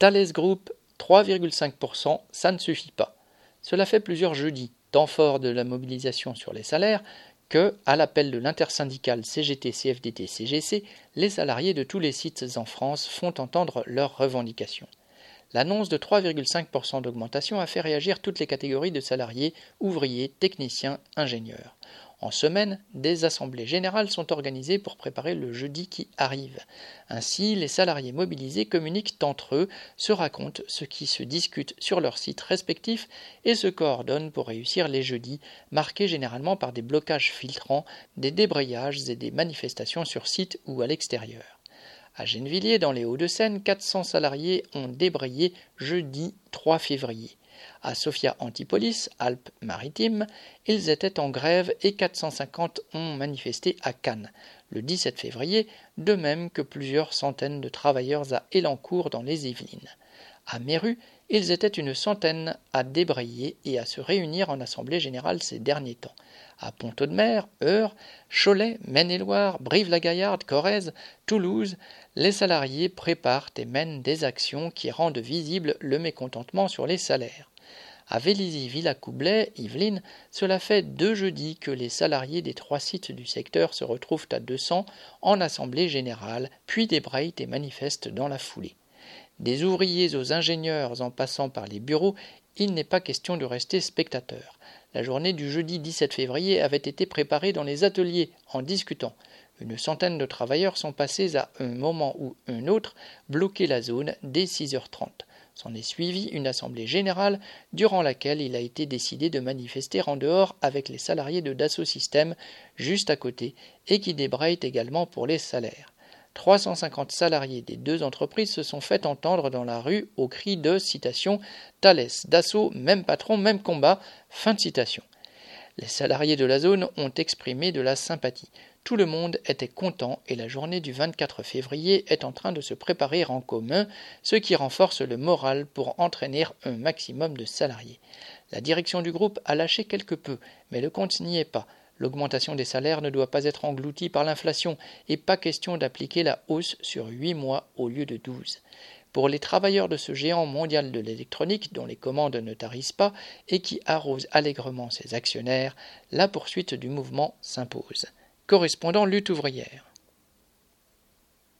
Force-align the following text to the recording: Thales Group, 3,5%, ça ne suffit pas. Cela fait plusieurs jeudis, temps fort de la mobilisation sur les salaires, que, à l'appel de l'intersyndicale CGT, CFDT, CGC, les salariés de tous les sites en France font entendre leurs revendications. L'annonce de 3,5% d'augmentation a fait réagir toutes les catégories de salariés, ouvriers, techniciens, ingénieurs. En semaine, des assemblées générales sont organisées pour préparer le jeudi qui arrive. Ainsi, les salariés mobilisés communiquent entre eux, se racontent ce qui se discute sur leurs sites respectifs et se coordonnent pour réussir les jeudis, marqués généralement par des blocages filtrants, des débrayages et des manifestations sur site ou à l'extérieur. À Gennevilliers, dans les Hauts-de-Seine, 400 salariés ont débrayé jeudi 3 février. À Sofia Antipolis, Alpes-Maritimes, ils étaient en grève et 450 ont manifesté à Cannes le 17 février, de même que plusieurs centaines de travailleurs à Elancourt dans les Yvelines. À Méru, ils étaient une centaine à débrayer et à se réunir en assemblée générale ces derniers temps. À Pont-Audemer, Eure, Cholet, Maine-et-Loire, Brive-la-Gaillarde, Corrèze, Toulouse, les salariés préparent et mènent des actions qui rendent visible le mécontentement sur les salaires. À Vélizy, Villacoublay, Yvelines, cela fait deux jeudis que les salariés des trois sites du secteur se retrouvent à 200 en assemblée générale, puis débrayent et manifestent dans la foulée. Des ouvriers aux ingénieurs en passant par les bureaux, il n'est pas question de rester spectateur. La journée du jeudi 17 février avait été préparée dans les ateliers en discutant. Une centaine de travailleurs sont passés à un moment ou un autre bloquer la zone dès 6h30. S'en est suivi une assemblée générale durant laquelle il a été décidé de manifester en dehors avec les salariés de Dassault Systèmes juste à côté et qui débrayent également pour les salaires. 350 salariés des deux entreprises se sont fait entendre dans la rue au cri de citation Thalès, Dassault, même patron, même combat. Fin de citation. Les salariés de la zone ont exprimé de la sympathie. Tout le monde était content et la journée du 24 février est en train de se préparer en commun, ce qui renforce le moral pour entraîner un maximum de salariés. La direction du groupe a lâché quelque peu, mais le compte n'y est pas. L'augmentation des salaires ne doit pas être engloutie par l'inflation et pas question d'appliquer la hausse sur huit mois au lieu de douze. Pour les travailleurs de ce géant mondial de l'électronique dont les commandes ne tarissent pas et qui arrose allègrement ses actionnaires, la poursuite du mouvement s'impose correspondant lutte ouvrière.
Thales 0.00 0.32
Group, 0.32 0.72
3,5%, 0.98 2.22
ça 2.30 2.52
ne 2.52 2.56
suffit 2.56 2.90
pas. 2.90 3.14
Cela 3.60 3.84
fait 3.84 4.00
plusieurs 4.00 4.32
jeudis, 4.32 4.72
temps 4.92 5.06
fort 5.06 5.40
de 5.40 5.50
la 5.50 5.62
mobilisation 5.62 6.34
sur 6.34 6.54
les 6.54 6.62
salaires, 6.62 7.04
que, 7.50 7.76
à 7.84 7.96
l'appel 7.96 8.30
de 8.30 8.38
l'intersyndicale 8.38 9.26
CGT, 9.26 9.72
CFDT, 9.72 10.26
CGC, 10.26 10.84
les 11.16 11.28
salariés 11.28 11.74
de 11.74 11.82
tous 11.82 11.98
les 11.98 12.12
sites 12.12 12.46
en 12.56 12.64
France 12.64 13.08
font 13.08 13.34
entendre 13.36 13.82
leurs 13.84 14.16
revendications. 14.16 14.88
L'annonce 15.52 15.90
de 15.90 15.98
3,5% 15.98 17.02
d'augmentation 17.02 17.60
a 17.60 17.66
fait 17.66 17.82
réagir 17.82 18.20
toutes 18.20 18.38
les 18.38 18.46
catégories 18.46 18.92
de 18.92 19.00
salariés, 19.00 19.52
ouvriers, 19.80 20.30
techniciens, 20.30 20.98
ingénieurs. 21.16 21.76
En 22.22 22.30
semaine, 22.30 22.78
des 22.92 23.24
assemblées 23.24 23.66
générales 23.66 24.10
sont 24.10 24.30
organisées 24.30 24.78
pour 24.78 24.98
préparer 24.98 25.34
le 25.34 25.54
jeudi 25.54 25.86
qui 25.86 26.08
arrive. 26.18 26.58
Ainsi, 27.08 27.54
les 27.54 27.68
salariés 27.68 28.12
mobilisés 28.12 28.66
communiquent 28.66 29.16
entre 29.22 29.54
eux, 29.54 29.68
se 29.96 30.12
racontent 30.12 30.62
ce 30.68 30.84
qui 30.84 31.06
se 31.06 31.22
discute 31.22 31.74
sur 31.78 31.98
leurs 32.00 32.18
sites 32.18 32.42
respectifs 32.42 33.08
et 33.44 33.54
se 33.54 33.68
coordonnent 33.68 34.32
pour 34.32 34.48
réussir 34.48 34.86
les 34.86 35.02
jeudis, 35.02 35.40
marqués 35.70 36.08
généralement 36.08 36.56
par 36.56 36.72
des 36.72 36.82
blocages 36.82 37.32
filtrants, 37.32 37.86
des 38.18 38.32
débrayages 38.32 39.08
et 39.08 39.16
des 39.16 39.30
manifestations 39.30 40.04
sur 40.04 40.26
site 40.26 40.60
ou 40.66 40.82
à 40.82 40.86
l'extérieur. 40.86 41.60
À 42.16 42.26
Gennevilliers, 42.26 42.78
dans 42.78 42.92
les 42.92 43.06
Hauts-de-Seine, 43.06 43.62
400 43.62 44.02
salariés 44.02 44.64
ont 44.74 44.88
débrayé 44.88 45.54
jeudi 45.78 46.34
3 46.50 46.78
février. 46.78 47.38
À 47.82 47.94
Sofia 47.94 48.36
Antipolis, 48.38 49.08
Alpes-Maritimes, 49.18 50.26
ils 50.66 50.90
étaient 50.90 51.20
en 51.20 51.30
grève 51.30 51.74
et 51.82 51.94
450 51.94 52.80
ont 52.94 53.14
manifesté 53.14 53.76
à 53.82 53.92
Cannes 53.92 54.30
le 54.70 54.82
17 54.82 55.18
février, 55.18 55.68
de 55.98 56.14
même 56.14 56.50
que 56.50 56.62
plusieurs 56.62 57.12
centaines 57.12 57.60
de 57.60 57.68
travailleurs 57.68 58.32
à 58.32 58.44
Elancourt 58.52 59.10
dans 59.10 59.22
les 59.22 59.48
Yvelines. 59.48 59.88
À 60.46 60.58
Méru, 60.58 60.98
ils 61.28 61.52
étaient 61.52 61.68
une 61.68 61.94
centaine 61.94 62.58
à 62.72 62.82
débrayer 62.82 63.56
et 63.64 63.78
à 63.78 63.86
se 63.86 64.00
réunir 64.00 64.50
en 64.50 64.60
assemblée 64.60 64.98
générale 64.98 65.42
ces 65.42 65.60
derniers 65.60 65.94
temps. 65.94 66.14
À 66.58 66.72
Pont-Audemer, 66.72 67.42
Eure, 67.62 67.94
Cholet, 68.28 68.78
Maine-et-Loire, 68.84 69.60
Brive-la-Gaillarde, 69.60 70.44
Corrèze, 70.44 70.92
Toulouse, 71.26 71.76
les 72.16 72.32
salariés 72.32 72.88
préparent 72.88 73.50
et 73.56 73.64
mènent 73.64 74.02
des 74.02 74.24
actions 74.24 74.70
qui 74.70 74.90
rendent 74.90 75.18
visible 75.18 75.76
le 75.80 75.98
mécontentement 75.98 76.66
sur 76.66 76.86
les 76.86 76.98
salaires. 76.98 77.50
À 78.08 78.18
Vélizy, 78.18 78.66
Villacoublay, 78.66 79.52
Yvelines, 79.56 80.02
cela 80.32 80.58
fait 80.58 80.82
deux 80.82 81.14
jeudis 81.14 81.56
que 81.56 81.70
les 81.70 81.88
salariés 81.88 82.42
des 82.42 82.54
trois 82.54 82.80
sites 82.80 83.12
du 83.12 83.24
secteur 83.24 83.72
se 83.72 83.84
retrouvent 83.84 84.26
à 84.32 84.40
200 84.40 84.84
en 85.22 85.40
assemblée 85.40 85.88
générale, 85.88 86.50
puis 86.66 86.88
débrayent 86.88 87.34
et 87.38 87.46
manifestent 87.46 88.08
dans 88.08 88.26
la 88.26 88.38
foulée. 88.38 88.74
Des 89.40 89.64
ouvriers 89.64 90.14
aux 90.16 90.34
ingénieurs 90.34 91.00
en 91.00 91.10
passant 91.10 91.48
par 91.48 91.66
les 91.66 91.80
bureaux, 91.80 92.14
il 92.58 92.74
n'est 92.74 92.84
pas 92.84 93.00
question 93.00 93.38
de 93.38 93.46
rester 93.46 93.80
spectateur. 93.80 94.58
La 94.92 95.02
journée 95.02 95.32
du 95.32 95.50
jeudi 95.50 95.78
17 95.78 96.12
février 96.12 96.60
avait 96.60 96.76
été 96.76 97.06
préparée 97.06 97.54
dans 97.54 97.62
les 97.62 97.82
ateliers 97.82 98.32
en 98.52 98.60
discutant. 98.60 99.14
Une 99.58 99.78
centaine 99.78 100.18
de 100.18 100.26
travailleurs 100.26 100.76
sont 100.76 100.92
passés 100.92 101.36
à 101.36 101.50
un 101.58 101.68
moment 101.68 102.14
ou 102.18 102.36
un 102.48 102.66
autre 102.66 102.94
bloquer 103.30 103.66
la 103.66 103.80
zone 103.80 104.14
dès 104.22 104.44
6h30. 104.44 105.08
S'en 105.54 105.74
est 105.74 105.80
suivi 105.80 106.24
une 106.26 106.46
assemblée 106.46 106.86
générale 106.86 107.40
durant 107.72 108.02
laquelle 108.02 108.42
il 108.42 108.54
a 108.54 108.60
été 108.60 108.84
décidé 108.84 109.30
de 109.30 109.40
manifester 109.40 110.02
en 110.06 110.16
dehors 110.16 110.54
avec 110.60 110.90
les 110.90 110.98
salariés 110.98 111.40
de 111.40 111.54
Dassault 111.54 111.86
Systèmes 111.86 112.36
juste 112.76 113.08
à 113.08 113.16
côté 113.16 113.54
et 113.88 114.00
qui 114.00 114.12
débrayent 114.12 114.58
également 114.60 115.06
pour 115.06 115.26
les 115.26 115.38
salaires. 115.38 115.94
350 116.34 117.12
salariés 117.12 117.62
des 117.62 117.76
deux 117.76 118.02
entreprises 118.02 118.52
se 118.52 118.62
sont 118.62 118.80
fait 118.80 119.06
entendre 119.06 119.50
dans 119.50 119.64
la 119.64 119.80
rue 119.80 120.08
au 120.16 120.28
cri 120.28 120.56
de 120.56 120.78
citation 120.78 121.40
Thalès, 121.80 122.26
Dassault, 122.26 122.70
même 122.74 123.04
patron, 123.04 123.36
même 123.36 123.62
combat. 123.62 124.00
Fin 124.28 124.54
de 124.54 124.60
citation. 124.60 125.02
Les 125.76 125.88
salariés 125.88 126.36
de 126.36 126.44
la 126.44 126.58
zone 126.58 126.88
ont 126.96 127.12
exprimé 127.16 127.72
de 127.72 127.80
la 127.80 127.96
sympathie. 127.96 128.50
Tout 128.84 128.96
le 128.96 129.06
monde 129.06 129.40
était 129.46 129.68
content 129.68 130.20
et 130.26 130.36
la 130.36 130.48
journée 130.48 130.80
du 130.80 130.92
24 130.92 131.42
février 131.42 132.04
est 132.12 132.24
en 132.24 132.32
train 132.32 132.52
de 132.52 132.60
se 132.60 132.74
préparer 132.74 133.24
en 133.24 133.40
commun, 133.40 133.86
ce 134.22 134.36
qui 134.36 134.56
renforce 134.56 135.00
le 135.00 135.16
moral 135.16 135.66
pour 135.66 135.98
entraîner 135.98 136.46
un 136.64 136.72
maximum 136.72 137.36
de 137.36 137.44
salariés. 137.44 138.00
La 138.52 138.60
direction 138.60 139.02
du 139.02 139.12
groupe 139.12 139.38
a 139.44 139.54
lâché 139.54 139.84
quelque 139.84 140.14
peu, 140.14 140.38
mais 140.70 140.80
le 140.80 140.90
compte 140.90 141.20
n'y 141.20 141.38
est 141.38 141.44
pas. 141.44 141.66
L'augmentation 142.00 142.56
des 142.56 142.64
salaires 142.64 143.02
ne 143.02 143.10
doit 143.10 143.30
pas 143.30 143.44
être 143.44 143.64
engloutie 143.64 144.08
par 144.08 144.24
l'inflation 144.24 144.76
et 145.08 145.16
pas 145.16 145.36
question 145.36 145.76
d'appliquer 145.76 146.24
la 146.24 146.42
hausse 146.48 146.76
sur 146.80 147.06
huit 147.06 147.34
mois 147.34 147.68
au 147.76 147.88
lieu 147.88 148.06
de 148.06 148.16
douze. 148.16 148.62
Pour 149.12 149.28
les 149.28 149.38
travailleurs 149.38 149.88
de 149.88 149.96
ce 149.96 150.14
géant 150.14 150.46
mondial 150.46 150.90
de 150.90 151.00
l'électronique 151.00 151.72
dont 151.72 151.86
les 151.86 151.96
commandes 151.96 152.36
ne 152.36 152.54
tarissent 152.54 152.92
pas 152.92 153.12
et 153.48 153.60
qui 153.60 153.80
arrose 153.86 154.26
allègrement 154.32 154.90
ses 154.90 155.14
actionnaires, 155.14 155.76
la 156.10 156.26
poursuite 156.26 156.74
du 156.74 156.88
mouvement 156.88 157.36
s'impose 157.40 158.06
correspondant 158.50 159.04
lutte 159.04 159.30
ouvrière. 159.30 159.89